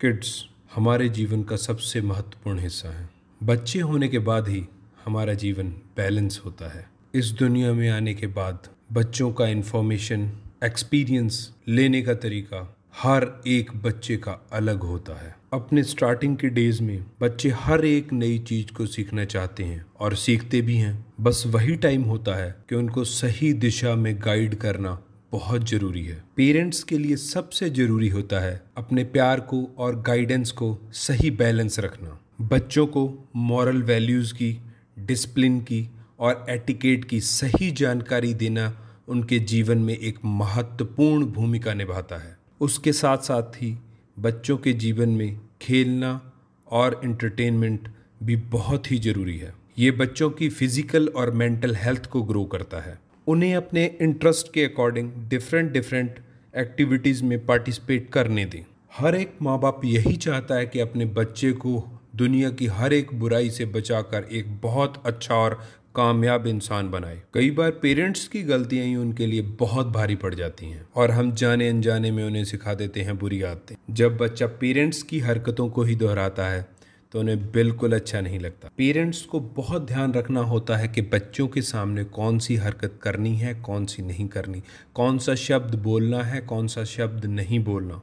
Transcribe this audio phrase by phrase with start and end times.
[0.00, 3.10] Kids हमारे जीवन का सबसे महत्वपूर्ण हिस्सा हैं।
[3.42, 4.64] बच्चे होने के बाद ही
[5.04, 8.58] हमारा जीवन बैलेंस होता है। इस दुनिया में आने के बाद
[8.92, 10.32] बच्चों का इन्फॉर्मेशन
[10.64, 16.82] एक्सपीरियंस लेने का तरीका हर एक बच्चे का अलग होता है। अपने स्टार्टिंग के डेज़
[16.82, 21.44] में बच्चे हर एक नई चीज़ को सीखना चाहते हैं और सीखते भी हैं। बस
[21.46, 26.82] वही टाइम होता है कि उनको सही दिशा में गाइड करना बहुत ज़रूरी है। पेरेंट्स
[26.82, 32.18] के लिए सबसे ज़रूरी होता है अपने प्यार को और गाइडेंस को सही बैलेंस रखना।
[32.42, 33.02] बच्चों को
[33.36, 34.56] मॉरल वैल्यूज़ की
[34.98, 35.88] डिसप्लिन की
[36.20, 38.72] और एटिकेट की सही जानकारी देना
[39.08, 43.76] उनके जीवन में एक महत्वपूर्ण भूमिका निभाता है। उसके साथ साथ ही
[44.16, 46.20] बच्चों के जीवन में खेलना
[46.68, 47.88] और एंटरटेनमेंट
[48.22, 52.80] भी बहुत ही ज़रूरी है। ये बच्चों की फ़िज़िकल और मेंटल हेल्थ को ग्रो करता
[52.80, 56.18] है। उन्हें अपने इंटरेस्ट के अकॉर्डिंग डिफरेंट डिफरेंट
[56.56, 58.64] एक्टिविटीज़ में पार्टिसिपेट करने दें।
[58.96, 63.14] हर एक माँ बाप यही चाहता है कि अपने बच्चे को दुनिया की हर एक
[63.14, 65.54] बुराई से बचाकर एक बहुत अच्छा और
[65.94, 70.66] कामयाब इंसान बनाए। कई बार पेरेंट्स की गलतियाँ ही उनके लिए बहुत भारी पड़ जाती
[70.66, 75.02] हैं और हम जाने अनजाने में उन्हें सिखा देते हैं बुरी आदतें। जब बच्चा पेरेंट्स
[75.02, 76.68] की हरकतों को ही दोहराता है
[77.12, 81.48] तो उन्हें बिल्कुल अच्छा नहीं लगता। पेरेंट्स को बहुत ध्यान रखना होता है कि बच्चों
[81.48, 84.62] के सामने कौन सी हरकत करनी है, कौन सी नहीं करनी।
[84.94, 88.02] कौन सा शब्द बोलना है, कौन सा शब्द नहीं बोलना।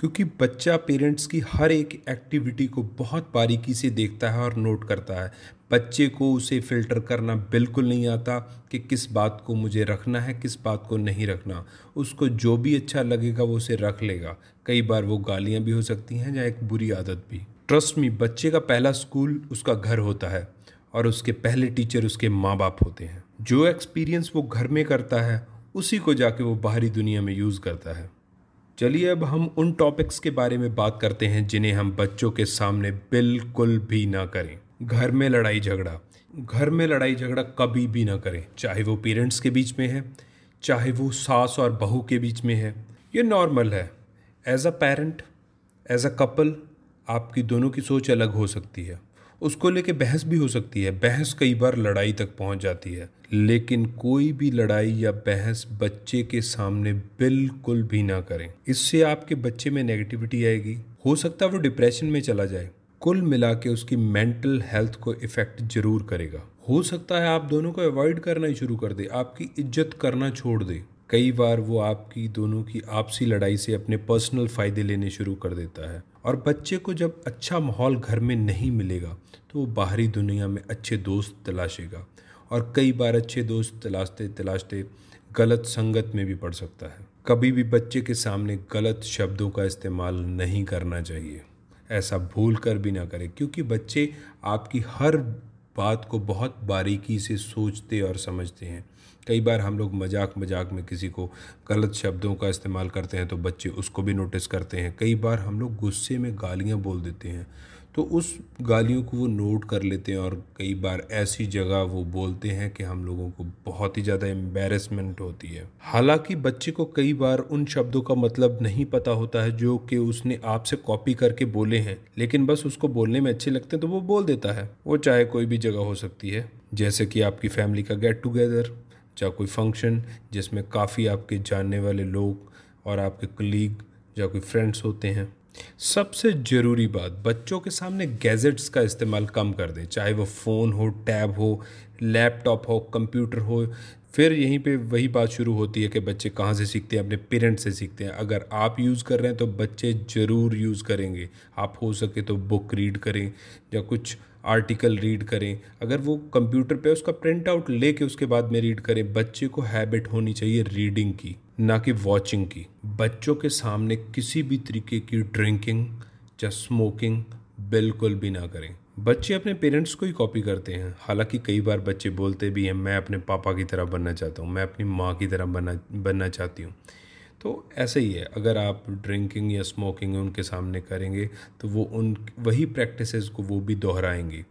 [0.00, 4.88] क्योंकि बच्चा पेरेंट्स की हर एक एक्टिविटी को बहुत बारीकी से देखता है और नोट
[4.88, 5.32] करता है।
[5.70, 8.38] बच्चे को उसे फ़िल्टर करना बिल्कुल नहीं आता
[8.70, 12.76] कि किस बात को मुझे रखना है, किस बात को नहीं रखना। उसको जो भी
[12.76, 14.36] अच्छा लगेगा वो उसे रख लेगा।
[14.66, 18.10] कई बार वो गालियाँ भी हो सकती हैं या एक बुरी आदत भी। ट्रस्ट मी
[18.10, 20.48] बच्चे का पहला स्कूल उसका घर होता है
[20.94, 25.20] और उसके पहले टीचर उसके माँ बाप होते हैं। जो एक्सपीरियंस वो घर में करता
[25.20, 28.10] है, उसी को जाके वो बाहरी दुनिया में यूज़ करता है।
[28.78, 32.44] चलिए अब हम उन टॉपिक्स के बारे में बात करते हैं जिन्हें हम बच्चों के
[32.44, 36.00] सामने बिल्कुल भी ना करें। घर में लड़ाई झगड़ा
[36.36, 40.12] घर में लड़ाई झगड़ा कभी भी ना करें। चाहे वो पेरेंट्स के बीच में है,
[40.62, 42.74] चाहे वो सास और बहू के बीच में है,
[43.16, 43.90] ये नॉर्मल है।
[44.48, 45.22] As a parent
[45.90, 46.56] as a couple
[47.08, 49.00] आपकी दोनों की सोच अलग हो सकती है।
[49.42, 53.08] उसको लेके बहस भी हो सकती है। बहस कई बार लड़ाई तक पहुँच जाती है।
[53.32, 59.34] लेकिन कोई भी लड़ाई या बहस बच्चे के सामने बिल्कुल भी ना करें। इससे आपके
[59.34, 62.70] बच्चे में नेगेटिविटी आएगी। हो सकता है वो डिप्रेशन में चला जाए।
[63.00, 67.72] कुल मिला के उसकी मेंटल हेल्थ को इफ़ेक्ट ज़रूर करेगा। हो सकता है आप दोनों
[67.72, 71.78] को अवॉइड करना ही शुरू कर दे। आपकी इज़्ज़त करना छोड़ दे। कई बार वो
[71.78, 76.36] आपकी, दोनों की आपसी लड़ाई से अपने पर्सनल फ़ायदे लेने शुरू कर देता है। और
[76.46, 79.16] बच्चे को जब अच्छा माहौल घर में नहीं मिलेगा
[79.50, 82.06] तो वो बाहरी दुनिया में अच्छे दोस्त तलाशेगा
[82.50, 84.84] और कई बार अच्छे दोस्त तलाशते तलाशते
[85.36, 89.64] गलत संगत में भी पड़ सकता है। कभी भी बच्चे के सामने गलत शब्दों का
[89.64, 91.42] इस्तेमाल नहीं करना चाहिए।
[91.90, 94.08] ऐसा भूल कर भी ना करें, क्योंकि बच्चे
[94.44, 95.16] आपकी हर
[95.78, 98.84] बात को बहुत बारीकी से सोचते और समझते हैं।
[99.26, 101.26] कई बार हम लोग मज़ाक मज़ाक में किसी को
[101.68, 105.38] गलत शब्दों का इस्तेमाल करते हैं तो बच्चे उसको भी नोटिस करते हैं। कई बार
[105.38, 107.46] हम लोग गुस्से में गालियाँ बोल देते हैं।
[107.98, 108.26] तो उस
[108.62, 112.70] गालियों को वो नोट कर लेते हैं और कई बार ऐसी जगह वो बोलते हैं
[112.70, 117.38] कि हम लोगों को बहुत ही ज़्यादा एम्बेरसमेंट होती है। हालाँकि बच्चे को कई बार
[117.38, 121.78] उन शब्दों का मतलब नहीं पता होता है जो कि उसने आपसे कॉपी करके बोले
[121.78, 124.96] हैं, लेकिन बस उसको बोलने में अच्छे लगते हैं तो वो बोल देता है। वो
[124.98, 128.70] चाहे कोई भी जगह हो सकती है, जैसे कि आपकी फैमिली का गेट टुगेदर
[129.18, 132.52] चाहे कोई फ़ंक्शन जिसमें काफ़ी आपके जानने वाले लोग
[132.86, 133.82] और आपके कलीग
[134.18, 135.32] या कोई फ्रेंड्स होते हैं।
[135.78, 140.72] सबसे ज़रूरी बात, बच्चों के सामने गैजेट्स का इस्तेमाल कम कर दें, चाहे वो फ़ोन
[140.72, 141.60] हो, टैब हो,
[142.02, 143.66] लैपटॉप हो, कंप्यूटर हो।
[144.14, 147.16] फिर यहीं पे वही बात शुरू होती है कि बच्चे कहाँ से सीखते हैं, अपने
[147.30, 151.28] पेरेंट्स से सीखते हैं। अगर आप यूज़ कर रहे हैं तो बच्चे ज़रूर यूज़ करेंगे।
[151.58, 153.32] आप हो सके तो बुक रीड करें
[153.74, 158.52] या कुछ आर्टिकल रीड करें। अगर वो कंप्यूटर पे उसका प्रिंट आउट लेके उसके बाद
[158.52, 163.34] में रीड करें। बच्चे को हैबिट होनी चाहिए रीडिंग की, ना कि वॉचिंग की। बच्चों
[163.34, 165.86] के सामने किसी भी तरीके की ड्रिंकिंग
[166.44, 167.22] या स्मोकिंग
[167.60, 171.80] बिल्कुल भी ना करें। बच्चे अपने पेरेंट्स को ही कॉपी करते हैं। हालाँकि कई बार
[171.80, 175.14] बच्चे बोलते भी हैं, मैं अपने पापा की तरह बनना चाहता हूँ, मैं अपनी माँ
[175.14, 176.74] की तरह बनना बनना चाहती हूँ।
[177.40, 181.28] तो ऐसे ही है। अगर आप ड्रिंकिंग या स्मोकिंग उनके सामने करेंगे
[181.60, 184.44] तो वो उन, वही प्रैक्टिसेस को वो भी दोहराएँगे।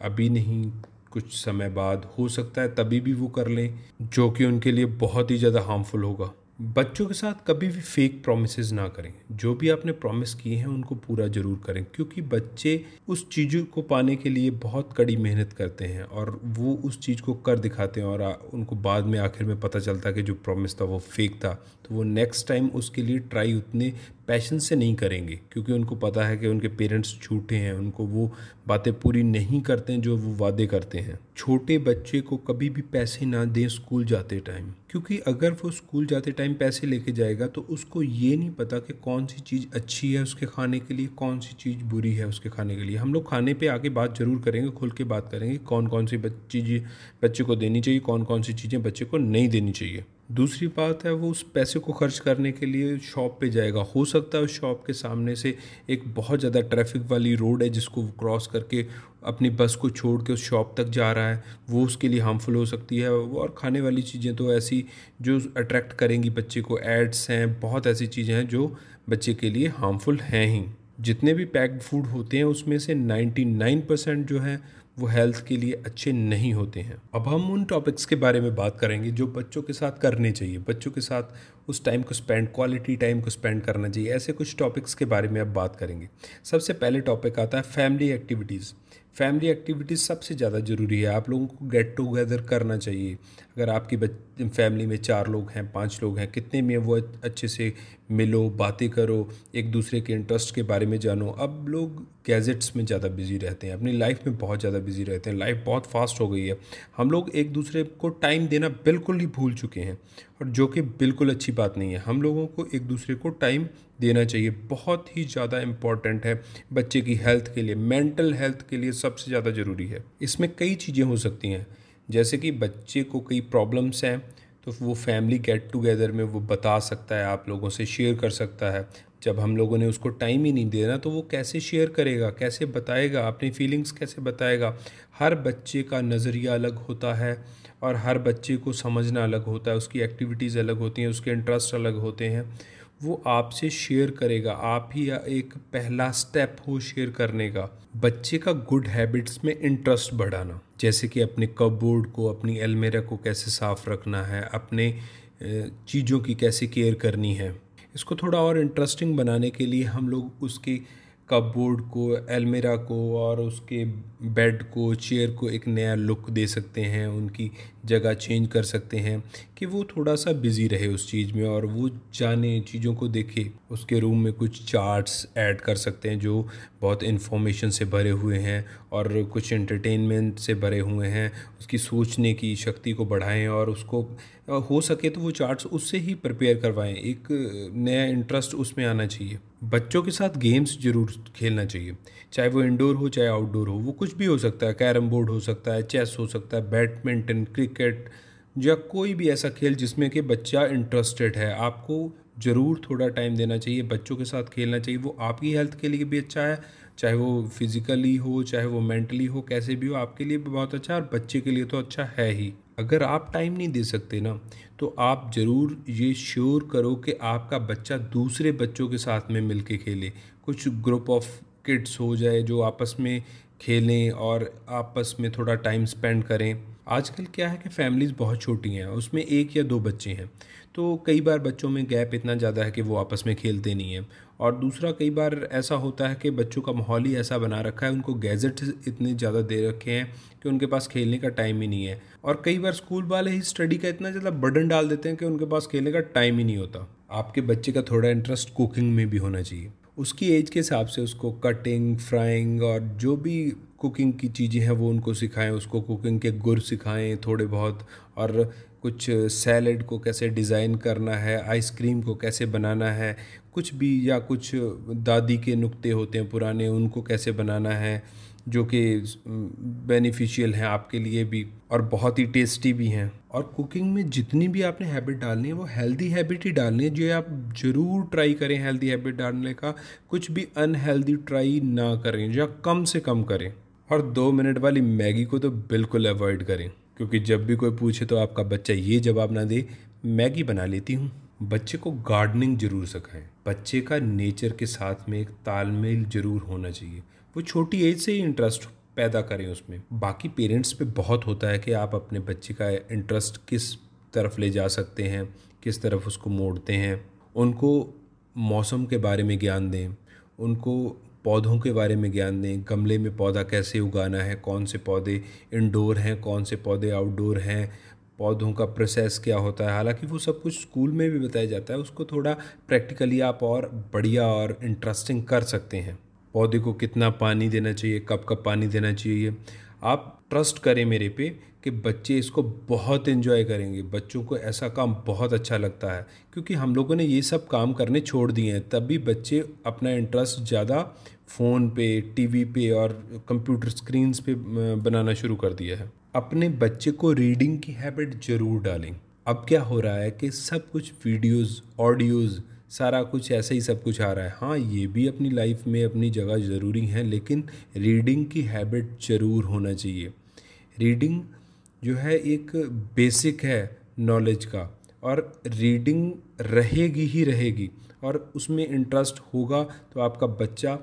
[0.00, 0.70] अभी नहीं,
[1.12, 4.84] कुछ समय बाद हो सकता है, तभी भी वो कर लें, जो कि उनके लिए
[4.98, 9.54] बहुत ही ज़्यादा हार्मफुल होगा। बच्चों के साथ कभी भी फेक प्रोमिस ना करें। जो
[9.54, 14.14] भी आपने प्रॉमिस किए हैं, उनको पूरा ज़रूर करें, क्योंकि बच्चे उस चीज़ों को पाने
[14.16, 18.06] के लिए बहुत कड़ी मेहनत करते हैं और वो उस चीज़ को कर दिखाते हैं
[18.06, 21.34] और उनको बाद में आखिर में पता चलता है कि जो प्रॉमिस था, वो फेक
[21.34, 23.92] था। तो वो नेक्स्ट टाइम उसके लिए ट्राई उतने
[24.26, 28.30] पैशन से नहीं करेंगे, क्योंकि उनको पता है कि उनके पेरेंट्स झूठे हैं, उनको वो
[28.68, 32.82] बातें पूरी नहीं करते हैं जो वो वादे करते हैं। छोटे बच्चे को कभी भी
[32.92, 37.46] पैसे ना दें स्कूल जाते टाइम क्योंकि अगर वो स्कूल जाते टाइम पैसे लेके जाएगा
[37.46, 41.06] तो उसको ये नहीं पता कि कौन सी चीज़ अच्छी है उसके खाने के लिए,
[41.08, 44.18] कौन सी चीज़ बुरी है उसके खाने के लिए। हम लोग खाने पे आके बात
[44.18, 46.18] ज़रूर करेंगे, खुल के बात करेंगे कौन कौन सी
[46.50, 46.80] चीज़ें
[47.22, 51.04] बच्चे को देनी चाहिए कौन कौन सी चीज़ें बच्चे को नहीं देनी चाहिए। दूसरी बात
[51.04, 54.44] है, वो उस पैसे को खर्च करने के लिए शॉप पे जाएगा। हो सकता है
[54.44, 55.54] उस शॉप के सामने से
[55.90, 58.84] एक बहुत ज़्यादा ट्रैफ़िक वाली रोड है, जिसको क्रॉस करके
[59.24, 62.54] अपनी बस को छोड़ के उस शॉप तक जा रहा है। वो उसके लिए हार्मफुल
[62.54, 64.84] हो सकती है। और खाने वाली चीज़ें तो ऐसी
[65.22, 68.76] जो अट्रैक्ट करेंगी बच्चे को। एड्स हैं, बहुत ऐसी चीज़ें हैं जो
[69.08, 70.64] बच्चे के लिए हार्मफुल हैं ही।
[71.00, 74.60] जितने भी पैक्ड फ़ूड होते हैं, उसमें से 99 परसेंट जो है
[74.96, 78.54] वो हेल्थ के लिए अच्छे नहीं होते हैं। अब हम उन टॉपिक्स के बारे में
[78.54, 82.48] बात करेंगे जो बच्चों के साथ करने चाहिए। बच्चों के साथ उस टाइम को स्पेंड
[82.48, 86.08] क्वालिटी टाइम को स्पेंड करना चाहिए। ऐसे कुछ टॉपिक्स के बारे में अब बात करेंगे।
[86.44, 88.72] सबसे पहले टॉपिक आता है फैमिली एक्टिविटीज़
[89.16, 93.16] फैमिली एक्टिविटीज़ सबसे ज़्यादा ज़रूरी है। आप लोगों को गेट टुगेदर करना चाहिए।
[93.56, 93.96] अगर आपकी
[94.38, 97.72] फैमिली में चार लोग हैं, पाँच लोग हैं, कितने में वो अच्छे से
[98.10, 102.84] मिलो, बातें करो, एक दूसरे के इंटरेस्ट के बारे में जानो। अब लोग गैजेट्स में
[102.86, 106.20] ज़्यादा बिज़ी रहते हैं, अपनी लाइफ में बहुत ज़्यादा बिज़ी रहते हैं लाइफ बहुत फास्ट
[106.20, 106.58] हो गई है।
[106.96, 109.96] हम लोग एक दूसरे को टाइम देना बिल्कुल ही भूल चुके हैं,
[110.40, 113.66] और जो कि बिल्कुल अच्छी बात नहीं है। हम लोगों को एक दूसरे को टाइम
[114.00, 116.40] देना चाहिए, बहुत ही ज़्यादा इंपॉर्टेंट है
[116.72, 120.74] बच्चे की हेल्थ के लिए मेंटल हेल्थ के लिए सबसे ज़्यादा ज़रूरी है। इसमें कई
[120.76, 121.66] चीज़ें हो सकती हैं।
[122.08, 124.18] जैसे कि बच्चे को कई प्रॉब्लम्स हैं
[124.66, 128.30] तो वो फैमिली गेट टुगेदर में वो बता सकता है, आप लोगों से शेयर कर
[128.30, 128.86] सकता है।
[129.22, 132.66] जब हम लोगों ने उसको टाइम ही नहीं देना तो वो कैसे शेयर करेगा, कैसे
[132.66, 134.76] बताएगा, अपनी फीलिंग्स कैसे बताएगा?
[135.18, 137.36] हर बच्चे का नज़रिया अलग होता है
[137.82, 141.74] और हर बच्चे को समझना अलग होता है, उसकी एक्टिविटीज़ अलग होती हैं, उसके इंटरेस्ट
[141.74, 142.44] अलग होते हैं।
[143.00, 148.52] वो आपसे शेयर करेगा, आप ही एक पहला स्टेप हो शेयर करने का। बच्चे का
[148.70, 153.88] गुड हैबिट्स में इंटरेस्ट बढ़ाना, जैसे कि अपने कपबोर्ड को, अपनी अलमेरा को कैसे साफ़
[153.90, 154.92] रखना है, अपने
[155.42, 157.54] चीज़ों की कैसे केयर करनी है।
[157.94, 160.80] इसको थोड़ा और इंटरेस्टिंग बनाने के लिए हम लोग उसकी
[161.28, 163.84] कपबोर्ड को अलमेरा को और उसके
[164.24, 167.50] बेड को, चेयर को एक नया लुक दे सकते हैं, उनकी
[167.84, 169.22] जगह चेंज कर सकते हैं,
[169.58, 173.50] कि वो थोड़ा सा बिज़ी रहे उस चीज़ में और वो जाने चीज़ों को देखे।
[173.70, 176.48] उसके रूम में कुछ चार्ट्स ऐड कर सकते हैं जो
[176.80, 182.34] बहुत इन्फॉर्मेशन से भरे हुए हैं और कुछ एंटरटेनमेंट से भरे हुए हैं। उसकी सोचने
[182.34, 184.02] की शक्ति को बढ़ाएँ और उसको,
[184.70, 187.28] हो सके तो वो चार्ट्स उससे ही प्रिपेयर करवाएँ। एक
[187.74, 191.96] नया इंटरेस्ट उसमें आना चाहिए। बच्चों के साथ गेम्स ज़रूर खेलना चाहिए।
[192.32, 195.30] चाहे वो इंडोर हो, चाहे आउटडोर हो, वो कुछ भी हो सकता है। कैरम बोर्ड
[195.30, 198.08] हो सकता है चेस हो सकता है बैडमिंटन क्रिकेट
[198.56, 201.98] या कोई भी ऐसा खेल जिसमें कि बच्चा इंटरेस्टेड है। आपको
[202.38, 206.04] ज़रूर थोड़ा टाइम देना चाहिए, बच्चों के साथ खेलना चाहिए। वो आपकी हेल्थ के लिए
[206.04, 206.60] भी अच्छा है,
[206.98, 210.74] चाहे वो फिज़िकली हो, चाहे वो मेंटली हो, कैसे भी हो, आपके लिए भी बहुत
[210.74, 213.82] अच्छा है और बच्चे के लिए तो अच्छा है ही। अगर आप टाइम नहीं दे
[213.84, 214.38] सकते ना
[214.78, 219.60] तो आप ज़रूर ये श्योर करो कि आपका बच्चा दूसरे बच्चों के साथ में मिल
[219.60, 220.12] के खेले।
[220.44, 221.28] कुछ ग्रुप ऑफ़
[221.66, 223.22] किड्स हो जाए जो आपस में
[223.60, 228.70] खेलें और आपस में थोड़ा टाइम स्पेंड करें। आजकल क्या है कि फैमिलीज़ बहुत छोटी
[228.70, 230.30] हैं, उसमें एक या दो बच्चे हैं।
[230.74, 233.94] तो कई बार बच्चों में गैप इतना ज़्यादा है कि वो आपस में खेलते नहीं
[233.94, 234.06] हैं।
[234.40, 237.86] और दूसरा कई बार ऐसा होता है कि बच्चों का माहौल ही ऐसा बना रखा
[237.86, 241.68] है, उनको गैजेट्स इतने ज़्यादा दे रखे हैं कि उनके पास खेलने का टाइम ही
[241.68, 245.08] नहीं है। और कई बार स्कूल वाले ही स्टडी का इतना ज़्यादा बर्डन डाल देते
[245.08, 248.54] हैं कि उनके पास खेलने का टाइम ही नहीं होता। आपके बच्चे का थोड़ा इंटरेस्ट
[248.54, 253.16] कुकिंग में भी होना चाहिए। उसकी एज के हिसाब से उसको कटिंग, फ्राइंग और जो
[253.16, 257.86] भी कुकिंग की चीज़ें हैं, वो उनको सिखाएँ, उसको कुकिंग के गुर सिखाएँ थोड़े बहुत।
[258.16, 258.52] और
[258.82, 263.16] कुछ सैलड को कैसे डिज़ाइन करना है, आइसक्रीम को कैसे बनाना है,
[263.52, 268.02] कुछ भी या कुछ दादी के नुक्ते होते हैं पुराने, उनको कैसे बनाना है,
[268.48, 268.80] जो कि
[269.26, 274.48] बेनिफिशियल हैं आपके लिए भी और बहुत ही टेस्टी भी हैं। और कुकिंग में जितनी
[274.48, 277.26] भी आपने हैबिट डालनी है, वो हेल्दी हैबिट ही डालनी है, जो आप
[277.58, 279.74] ज़रूर ट्राई करें हेल्दी हैबिट डालने का।
[280.08, 283.52] कुछ भी अनहेल्दी ट्राई ना करें या कम से कम करें।
[283.88, 288.04] और दो मिनट वाली मैगी को तो बिल्कुल अवॉइड करें, क्योंकि जब भी कोई पूछे
[288.04, 289.66] तो आपका बच्चा ये जवाब ना दे,
[290.06, 291.10] मैगी बना लेती हूँ।
[291.42, 296.70] बच्चे को गार्डनिंग ज़रूर सिखाएँ। बच्चे का नेचर के साथ में एक तालमेल ज़रूर होना
[296.70, 297.02] चाहिए।
[297.36, 298.64] वो छोटी एज से ही इंटरेस्ट
[298.96, 303.40] पैदा करें उसमें। बाकी पेरेंट्स पे बहुत होता है कि आप अपने बच्चे का इंटरेस्ट
[303.48, 303.74] किस
[304.14, 305.24] तरफ़ ले जा सकते हैं,
[305.62, 307.70] किस तरफ़ उसको मोड़ते हैं। उनको
[308.36, 309.94] मौसम के बारे में ज्ञान दें,
[310.38, 314.34] उनको पौधों के बारे में ज्ञान दें। गमले में पौधा कैसे उगाना है?
[314.34, 315.22] कौन से पौधे
[315.54, 316.20] इंडोर हैं?
[316.20, 317.78] कौन से पौधे आउटडोर हैं?
[318.18, 319.70] पौधों का प्रोसेस क्या होता है?
[319.70, 322.32] हालाँकि वो सब कुछ स्कूल में भी बताया जाता है। उसको थोड़ा
[322.68, 325.98] प्रैक्टिकली आप और बढ़िया और इंटरेस्टिंग कर सकते हैं।
[326.34, 328.00] पौधे को कितना पानी देना चाहिए?
[328.00, 329.36] कब कब पानी देना चाहिए?
[329.82, 334.94] आप ट्रस्ट करें मेरे पे कि बच्चे इसको बहुत इन्जॉय करेंगे। बच्चों को ऐसा काम
[335.06, 338.68] बहुत अच्छा लगता है, क्योंकि हम लोगों ने ये सब काम करने छोड़ दिए हैं।
[338.68, 340.80] तब भी बच्चे अपना इंटरेस्ट ज़्यादा
[341.28, 342.92] फ़ोन पे टीवी पे और
[343.28, 344.34] कंप्यूटर स्क्रीन्स पे
[344.80, 348.94] बनाना शुरू कर दिया है। अपने बच्चे को रीडिंग की हैबिट ज़रूर डालें।
[349.26, 353.82] अब क्या हो रहा है कि सब कुछ वीडियोज़ ऑडियोज़ सारा कुछ ऐसे ही सब
[353.82, 357.44] कुछ आ रहा है। हाँ ये भी अपनी लाइफ में अपनी जगह ज़रूरी है, लेकिन
[357.76, 360.12] रीडिंग की हैबिट ज़रूर होना चाहिए।
[360.76, 361.20] रीडिंग
[361.82, 362.50] जो है एक
[362.96, 367.70] बेसिक है नॉलेज का और रीडिंग रहेगी ही रहेगी
[368.04, 370.78] और उसमें इंटरेस्ट होगा तो आपका बच्चा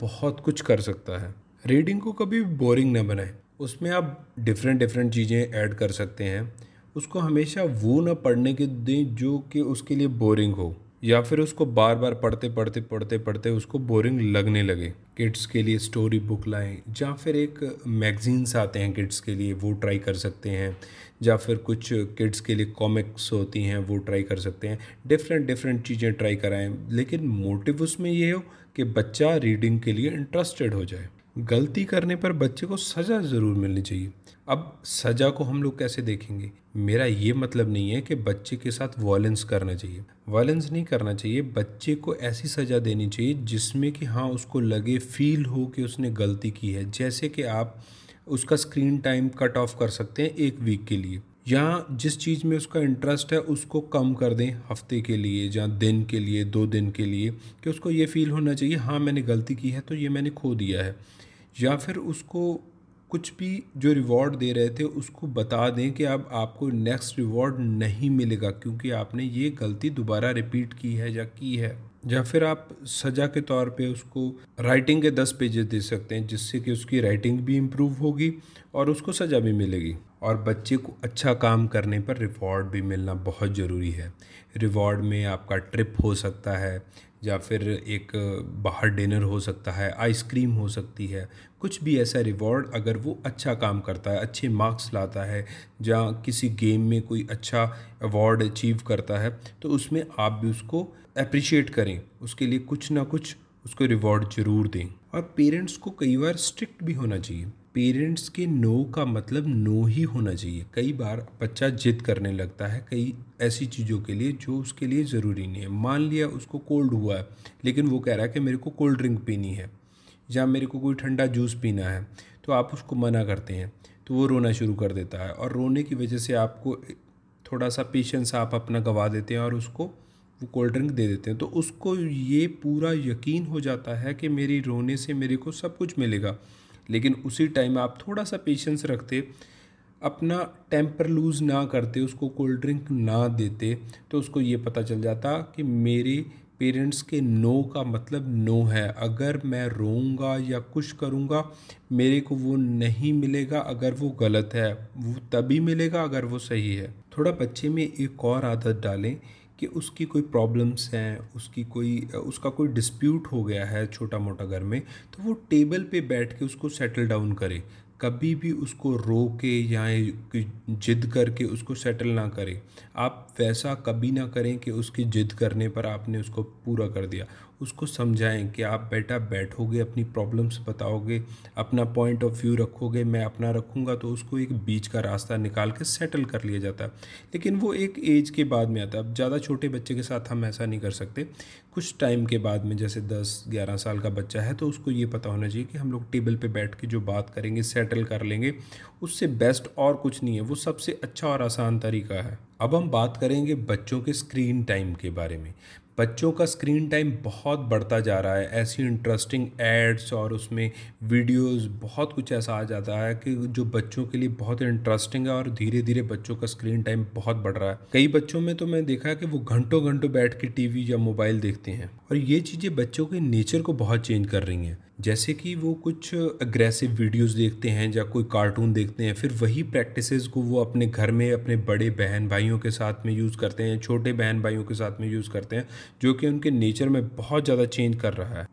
[0.00, 1.34] बहुत कुछ कर सकता है।
[1.66, 6.52] रीडिंग को कभी बोरिंग ना बनाए। उसमें आप डिफरेंट डिफरेंट चीज़ें ऐड कर सकते हैं।
[6.96, 10.74] उसको हमेशा वो ना पढ़ने के दें जो कि उसके लिए बोरिंग हो।
[11.06, 15.62] या फिर उसको बार बार पढ़ते पढ़ते पढ़ते पढ़ते उसको बोरिंग लगने लगे। किड्स के
[15.62, 19.98] लिए स्टोरी बुक लाएँ, या फिर एक मैगजीन्स आते हैं किड्स के लिए, वो ट्राई
[19.98, 20.76] कर सकते हैं।
[21.22, 25.46] या फिर कुछ किड्स के लिए कॉमिक्स होती हैं, वो ट्राई कर सकते हैं। डिफरेंट
[25.46, 28.42] डिफरेंट चीज़ें ट्राई कराएँ, लेकिन मोटिव उसमें ये हो
[28.76, 33.56] कि बच्चा रीडिंग के लिए इंटरेस्टेड हो जाए। गलती करने पर बच्चे को सज़ा ज़रूर
[33.56, 34.12] मिलनी चाहिए।
[34.48, 36.50] अब सज़ा को हम लोग कैसे देखेंगे?
[36.76, 41.14] मेरा ये मतलब नहीं है कि बच्चे के साथ वॉलेंस करना चाहिए। वॉलेंस नहीं करना
[41.14, 45.82] चाहिए, बच्चे को ऐसी सज़ा देनी चाहिए जिसमें कि हाँ उसको लगे फील हो कि
[45.82, 47.78] उसने गलती की है। जैसे कि आप
[48.28, 52.46] उसका स्क्रीन टाइम कट ऑफ़ कर सकते हैं एक वीक के लिए। या जिस चीज़
[52.46, 56.44] में उसका इंटरेस्ट है, उसको कम कर दें हफ़्ते के लिए या दिन के लिए,
[56.44, 57.30] दो दिन के लिए
[57.64, 60.54] कि उसको ये फील होना चाहिए हाँ मैंने गलती की है तो ये मैंने खो
[60.54, 60.96] दिया है।
[61.60, 62.60] या फिर उसको
[63.10, 67.58] कुछ भी जो रिवॉर्ड दे रहे थे, उसको बता दें कि अब आपको नेक्स्ट रिवॉर्ड
[67.58, 72.44] नहीं मिलेगा क्योंकि आपने ये गलती दोबारा रिपीट की है या की है। या फिर
[72.44, 74.28] आप सज़ा के तौर पे उसको
[74.60, 78.32] राइटिंग के दस पेजेस दे सकते हैं, जिससे कि उसकी राइटिंग भी इम्प्रूव होगी
[78.74, 83.14] और उसको सज़ा भी मिलेगी। और बच्चे को अच्छा काम करने पर रिवॉर्ड भी मिलना
[83.14, 84.12] बहुत ज़रूरी है।
[84.56, 86.82] रिवॉर्ड में आपका ट्रिप हो सकता है
[87.26, 88.12] या फिर एक
[88.64, 91.28] बाहर डिनर हो सकता है, आइसक्रीम हो सकती है,
[91.60, 95.44] कुछ भी ऐसा रिवॉर्ड अगर वो अच्छा काम करता है, अच्छे मार्क्स लाता है,
[95.82, 97.64] या किसी गेम में कोई अच्छा
[98.02, 99.30] अवार्ड अचीव करता है
[99.62, 100.82] तो उसमें आप भी उसको
[101.18, 106.16] अप्रिशिएट करें। उसके लिए कुछ ना कुछ उसको रिवॉर्ड ज़रूर दें। और पेरेंट्स को कई
[106.16, 110.92] बार स्ट्रिक्ट भी होना चाहिए। पेरेंट्स के नो का मतलब नो ही होना चाहिए। कई
[110.92, 115.46] बार बच्चा जिद करने लगता है कई ऐसी चीज़ों के लिए जो उसके लिए ज़रूरी
[115.46, 117.26] नहीं है। मान लिया उसको कोल्ड हुआ है,
[117.64, 119.70] लेकिन वो कह रहा है कि मेरे को कोल्ड ड्रिंक पीनी है
[120.30, 122.06] या मेरे को कोई ठंडा जूस पीना है
[122.44, 123.72] तो आप उसको मना करते हैं
[124.06, 126.76] तो वो रोना शुरू कर देता है। और रोने की वजह से आपको
[127.44, 129.84] थोड़ा सा पेशेंस आप अपना गवा देते हैं और उसको
[130.40, 134.28] वो कोल्ड ड्रिंक दे देते हैं। तो उसको ये पूरा यकीन हो जाता है कि
[134.30, 136.38] मेरी रोने से मेरे को सब कुछ मिलेगा।
[136.90, 139.28] लेकिन उसी टाइम आप थोड़ा सा पेशेंस रखते,
[140.02, 140.38] अपना
[140.70, 143.74] टेम्पर लूज़ ना करते, उसको कोल्ड ड्रिंक ना देते
[144.10, 146.24] तो उसको ये पता चल जाता कि मेरे
[146.58, 151.42] पेरेंट्स के नो का मतलब नो है। अगर मैं रोऊँगा या कुछ करूँगा,
[151.92, 156.74] मेरे को वो नहीं मिलेगा अगर वो गलत है। वो तभी मिलेगा अगर वो सही
[156.74, 159.16] है। थोड़ा बच्चे में एक और आदत डालें
[159.58, 164.44] कि उसकी कोई प्रॉब्लम्स हैं, उसकी कोई, उसका कोई डिस्प्यूट हो गया है छोटा मोटा
[164.44, 167.62] घर में तो वो टेबल पे बैठ के उसको सेटल डाउन करे।
[168.00, 169.84] कभी भी उसको रो के या
[170.68, 172.60] जिद करके उसको सेटल ना करें।
[172.96, 177.26] आप वैसा कभी ना करें कि उसकी जिद करने पर आपने उसको पूरा कर दिया।
[177.60, 181.22] उसको समझाएँ कि आप बेटा बैठोगे, अपनी प्रॉब्लम्स बताओगे,
[181.56, 185.70] अपना पॉइंट ऑफ़ व्यू रखोगे, मैं अपना रखूँगा तो उसको एक बीच का रास्ता निकाल
[185.70, 186.90] के सेटल कर लिया जाता है।
[187.34, 190.28] लेकिन वो एक एज के बाद में आता है। अब ज़्यादा छोटे बच्चे के साथ
[190.30, 191.26] हम ऐसा नहीं कर सकते।
[191.74, 195.06] कुछ टाइम के बाद में, जैसे दस, ग्यारह साल का बच्चा है तो उसको ये
[195.06, 198.22] पता होना चाहिए कि हम लोग टेबल पर बैठ के जो बात करेंगे सेटल कर
[198.22, 198.54] लेंगे,
[199.02, 202.88] उससे बेस्ट और कुछ नहीं है। वो सबसे अच्छा और आसान तरीका है। अब हम
[202.90, 205.52] बात करेंगे बच्चों के स्क्रीन टाइम के बारे में।
[205.98, 210.70] बच्चों का स्क्रीन टाइम बहुत बढ़ता जा रहा है। ऐसी इंटरेस्टिंग एड्स और उसमें
[211.02, 215.32] वीडियोस बहुत कुछ ऐसा आ जाता है कि जो बच्चों के लिए बहुत इंटरेस्टिंग है
[215.32, 218.66] और धीरे धीरे बच्चों का स्क्रीन टाइम बहुत बढ़ रहा है। कई बच्चों में तो
[218.66, 222.16] मैं देखा है कि वो घंटों घंटों बैठ के टीवी या मोबाइल देखते हैं। और
[222.16, 226.14] ये चीज़ें बच्चों के नेचर को बहुत चेंज कर रही हैं। जैसे कि वो कुछ
[226.14, 230.86] अग्रेसिव वीडियोस देखते हैं या कोई कार्टून देखते हैं, फिर वही प्रैक्टिसेस को वो अपने
[230.86, 234.64] घर में, अपने बड़े बहन भाइयों के साथ में यूज़ करते हैं, छोटे बहन भाइयों
[234.64, 235.68] के साथ में यूज़ करते हैं,
[236.02, 238.46] जो कि उनके नेचर में बहुत ज़्यादा चेंज कर रहा है।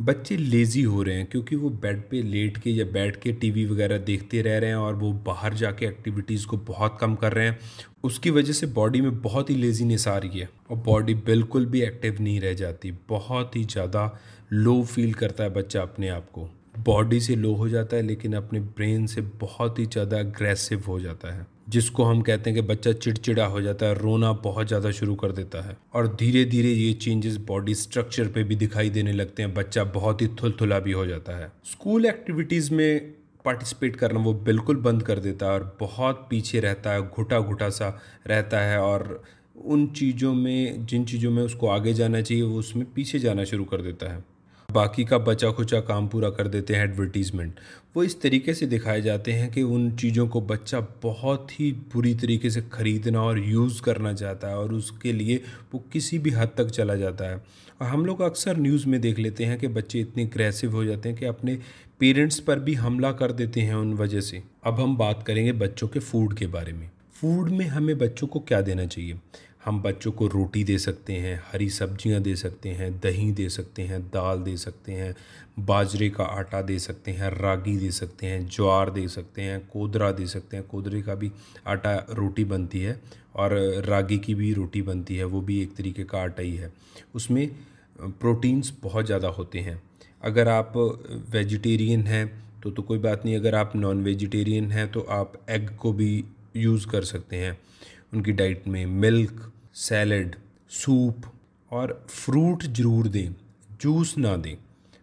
[0.00, 3.64] बच्चे लेज़ी हो रहे हैं क्योंकि वो बेड पे लेट के या बैठ के टीवी
[3.66, 7.46] वगैरह देखते रह रहे हैं और वो बाहर जाके एक्टिविटीज़ को बहुत कम कर रहे
[7.46, 7.58] हैं।
[8.04, 11.80] उसकी वजह से बॉडी में बहुत ही लेजीनेस आ रही है और बॉडी बिल्कुल भी
[11.82, 14.18] एक्टिव नहीं रह जाती, बहुत ही ज़्यादा
[14.50, 16.48] लो फील करता है बच्चा अपने आप को।
[16.78, 20.98] बॉडी से लो हो जाता है, लेकिन अपने ब्रेन से बहुत ही ज़्यादा अग्रेसिव हो
[21.00, 24.90] जाता है, जिसको हम कहते हैं कि बच्चा चिड़चिड़ा हो जाता है, रोना बहुत ज़्यादा
[24.90, 29.12] शुरू कर देता है। और धीरे धीरे ये चेंजेस बॉडी स्ट्रक्चर पे भी दिखाई देने
[29.12, 34.20] लगते हैं, बच्चा बहुत ही थुलथुला भी हो जाता है। स्कूल एक्टिविटीज़ में पार्टिसिपेट करना
[34.20, 37.88] वो बिल्कुल बंद कर देता है और बहुत पीछे रहता है घुटा घुटा सा
[38.26, 39.22] रहता है और
[39.56, 43.64] उन चीज़ों में, जिन चीज़ों में उसको आगे जाना चाहिए, वो उसमें पीछे जाना शुरू
[43.64, 44.24] कर देता है।
[44.76, 47.60] बाकी का बचा खुचा काम पूरा कर देते हैं एडवर्टीज़मेंट
[47.96, 52.14] वो इस तरीके से दिखाए जाते हैं कि उन चीज़ों को बच्चा बहुत ही बुरी
[52.14, 55.36] तरीके से ख़रीदना और यूज़ करना चाहता है और उसके लिए
[55.74, 59.18] वो किसी भी हद तक चला जाता है। और हम लोग अक्सर न्यूज़ में देख
[59.18, 61.58] लेते हैं कि बच्चे इतने ग्रेसिव हो जाते हैं कि अपने
[62.00, 65.88] पेरेंट्स पर भी हमला कर देते हैं उन वजह से। अब हम बात करेंगे बच्चों
[65.88, 66.88] के फ़ूड के बारे में।
[67.20, 69.18] फ़ूड में हमें बच्चों को क्या देना चाहिए?
[69.66, 73.82] हम बच्चों को रोटी दे सकते हैं, हरी सब्ज़ियाँ दे सकते हैं, दही दे सकते
[73.82, 75.14] हैं, दाल दे सकते हैं,
[75.60, 80.10] बाजरे का आटा दे सकते हैं, रागी दे सकते हैं, ज्वार दे सकते हैं, कोदरा
[80.12, 81.30] दे सकते हैं। कोदरे का भी
[81.66, 83.00] आटा रोटी बनती है
[83.36, 83.54] और
[83.86, 86.72] रागी की भी रोटी बनती है, वो भी एक तरीके का आटा ही है।
[87.14, 87.48] उसमें
[88.20, 89.80] प्रोटीन्स बहुत ज़्यादा होते हैं।
[90.22, 90.72] अगर आप
[91.30, 92.26] वेजिटेरियन हैं
[92.62, 96.24] तो तो कोई बात नहीं, अगर आप नॉन वेजिटेरियन हैं तो आप एग को भी
[96.56, 97.58] यूज़ कर सकते हैं।
[98.14, 100.34] उनकी डाइट में मिल्क सैलड,
[100.70, 101.22] सूप
[101.70, 103.34] और फ्रूट ज़रूर दें,
[103.80, 104.56] जूस ना दें।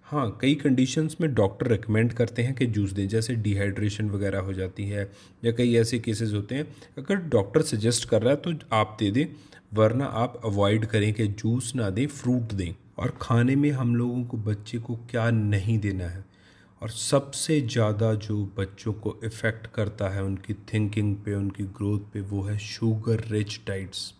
[0.05, 4.53] हाँ कई कंडीशंस में डॉक्टर रिकमेंड करते हैं कि जूस दें, जैसे डिहाइड्रेशन वगैरह हो
[4.53, 5.03] जाती है,
[5.45, 6.65] या कई ऐसे केसेस होते हैं।
[6.97, 9.25] अगर डॉक्टर सजेस्ट कर रहा है तो आप दे दें,
[9.73, 14.23] वरना आप अवॉइड करें कि जूस ना दें फ्रूट दें। और खाने में हम लोगों
[14.23, 16.25] को, बच्चे को क्या नहीं देना है?
[16.81, 22.21] और सबसे ज़्यादा जो बच्चों को इफ़ेक्ट करता है, उनकी थिंकिंग पे, उनकी ग्रोथ पे,
[22.21, 24.13] वो है शुगर रिच डाइट्स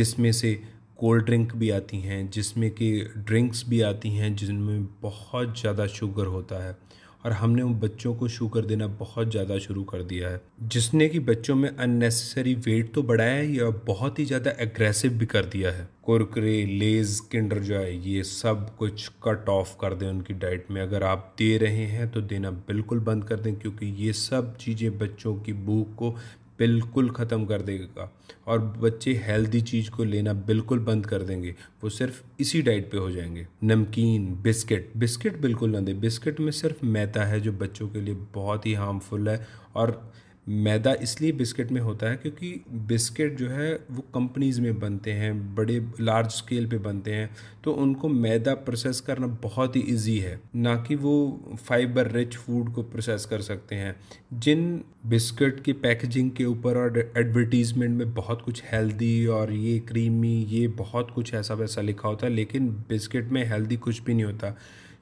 [0.00, 0.54] जिसमें से
[0.98, 6.26] कोल्ड ड्रिंक भी आती हैं, जिसमें कि ड्रिंक्स भी आती हैं, जिनमें बहुत ज़्यादा शुगर
[6.28, 6.76] होता है।
[7.24, 11.18] और हमने उन बच्चों को शुगर देना बहुत ज़्यादा शुरू कर दिया है। जिसने कि
[11.20, 15.70] बच्चों में अननेसेसरी वेट तो बढ़ाया है या बहुत ही ज़्यादा एग्रेसिव भी कर दिया
[15.70, 20.70] है। कुरकुरे लेज किंडर जो है ये सब कुछ कट ऑफ़ कर दें उनकी डाइट
[20.70, 24.56] में। अगर आप दे रहे हैं तो देना बिल्कुल बंद कर दें, क्योंकि ये सब
[24.56, 26.14] चीज़ें बच्चों की भूख को
[26.60, 28.10] बिल्कुल ख़त्म कर देगा।
[28.46, 32.98] और बच्चे हेल्दी चीज़ को लेना बिल्कुल बंद कर देंगे। वो सिर्फ़ इसी डाइट पे
[32.98, 37.88] हो जाएँगे। नमकीन, बिस्किट बिस्किट बिल्कुल ना दें। बिस्किट में सिर्फ़ मैदा है जो बच्चों
[37.88, 40.12] के लिए बहुत ही हार्मफुल है। और
[40.50, 45.54] मैदा इसलिए बिस्किट में होता है क्योंकि बिस्किट जो है वो कंपनीज़ में बनते हैं,
[45.54, 47.30] बड़े लार्ज स्केल पे बनते हैं
[47.64, 52.72] तो उनको मैदा प्रोसेस करना बहुत ही इजी है। ना कि वो फाइबर रिच फ़ूड
[52.74, 53.94] को प्रोसेस कर सकते हैं।
[54.32, 60.36] जिन बिस्किट की पैकेजिंग के ऊपर और एडवर्टीज़मेंट में बहुत कुछ हेल्दी और ये क्रीमी
[60.44, 64.24] ये बहुत कुछ ऐसा वैसा लिखा होता है, लेकिन बिस्किट में हेल्दी कुछ भी नहीं
[64.24, 64.56] होता।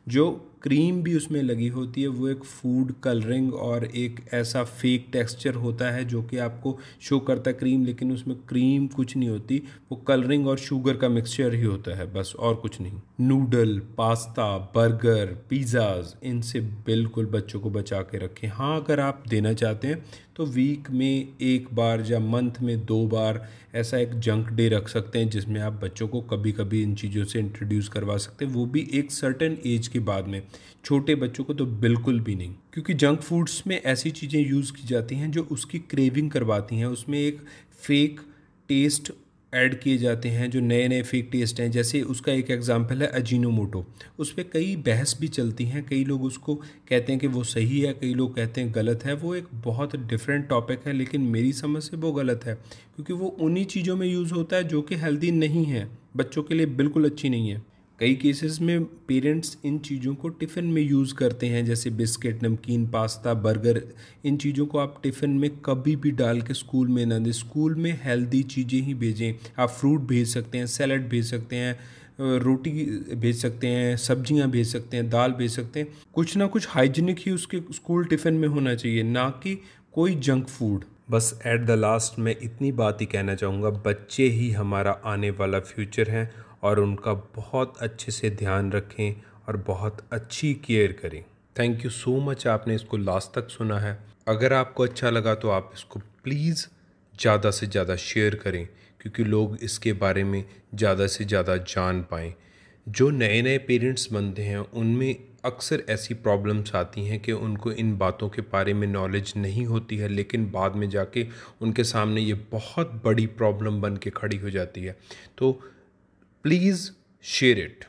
[0.09, 5.07] जो क्रीम भी उसमें लगी होती है, वो एक फ़ूड कलरिंग और एक ऐसा फेक
[5.13, 9.29] टेक्सचर होता है जो कि आपको शो करता है क्रीम लेकिन उसमें क्रीम कुछ नहीं
[9.29, 13.79] होती। वो कलरिंग और शुगर का मिक्सचर ही होता है, बस और कुछ नहीं। नूडल
[13.99, 19.89] पास्ता बर्गर पिज़्ज़ाज इनसे बिल्कुल बच्चों को बचा के रखें। हाँ अगर आप देना चाहते
[19.89, 20.05] हैं
[20.37, 24.89] तो वीक में एक बार या मंथ में दो बार ऐसा एक जंक डे रख
[24.89, 28.53] सकते हैं, जिसमें आप बच्चों को कभी कभी इन चीज़ों से इंट्रोड्यूस करवा सकते हैं।
[28.53, 30.43] वो भी एक सर्टन एज के बाद में।
[30.85, 34.87] छोटे बच्चों को तो बिल्कुल भी नहीं। क्योंकि जंक फूड्स में ऐसी चीज़ें यूज़ की
[34.87, 37.39] जाती हैं जो उसकी क्रेविंग करवाती हैं। उसमें एक
[37.81, 38.21] फेक
[38.69, 39.13] टेस्ट
[39.55, 43.09] ऐड किए जाते हैं, जो नए नए फेक टेस्ट हैं। जैसे उसका एक एग्जांपल है
[43.09, 43.87] अजीनोमोटो
[44.19, 46.55] उस पर कई बहस भी चलती हैं। कई लोग उसको
[46.89, 49.97] कहते हैं कि वो सही है, कई लोग कहते हैं गलत है। वो एक बहुत
[49.97, 54.07] डिफरेंट टॉपिक है, लेकिन मेरी समझ से वो गलत है। क्योंकि वो उन्हीं चीज़ों में
[54.07, 57.78] यूज़ होता है जो कि हेल्दी नहीं है। बच्चों के लिए बिल्कुल अच्छी नहीं है।
[57.99, 62.87] कई केसेस में पेरेंट्स इन चीज़ों को टिफ़िन में यूज़ करते हैं, जैसे बिस्किट नमकीन
[62.89, 63.83] पास्ता बर्गर
[64.25, 67.75] इन चीज़ों को आप टिफ़िन में कभी भी डाल के स्कूल में ना दें। स्कूल
[67.75, 72.71] में हेल्दी चीज़ें ही भेजें। आप फ्रूट भेज सकते हैं सैलड भेज सकते हैं रोटी
[73.15, 77.19] भेज सकते हैं, सब्ज़ियाँ भेज सकते हैं, दाल भेज सकते हैं। कुछ ना कुछ हाइजीनिक
[77.19, 79.61] ही उसके स्कूल टिफ़िन में होना चाहिए, ना कि
[79.95, 84.51] कोई जंक फ़ूड बस एट द लास्ट मैं इतनी बात ही कहना चाहूँगा, बच्चे ही
[84.53, 86.31] हमारा आने वाला फ्यूचर हैं।
[86.63, 91.23] और उनका बहुत अच्छे से ध्यान रखें और बहुत अच्छी केयर करें।
[91.57, 95.51] थैंक यू सो मच आपने इसको लास्ट तक सुना है। अगर आपको अच्छा लगा तो
[95.51, 96.67] आप इसको प्लीज़
[97.15, 98.67] ज़्यादा से ज़्यादा शेयर करें,
[99.01, 100.45] क्योंकि लोग इसके बारे में
[100.75, 102.35] ज़्यादा से ज़्यादा जान पाएँ।
[102.87, 107.97] जो नए नए पेरेंट्स बनते हैं, उनमें अक्सर ऐसी प्रॉब्लम्स आती हैं कि उनको इन
[107.99, 111.27] बातों के बारे में नॉलेज नहीं होती है, लेकिन बाद में जाके
[111.63, 114.97] उनके सामने ये बहुत बड़ी प्रॉब्लम बन के खड़ी हो जाती है।
[115.39, 115.61] तो
[116.49, 116.83] प्लीज़
[117.23, 117.85] शेयर इट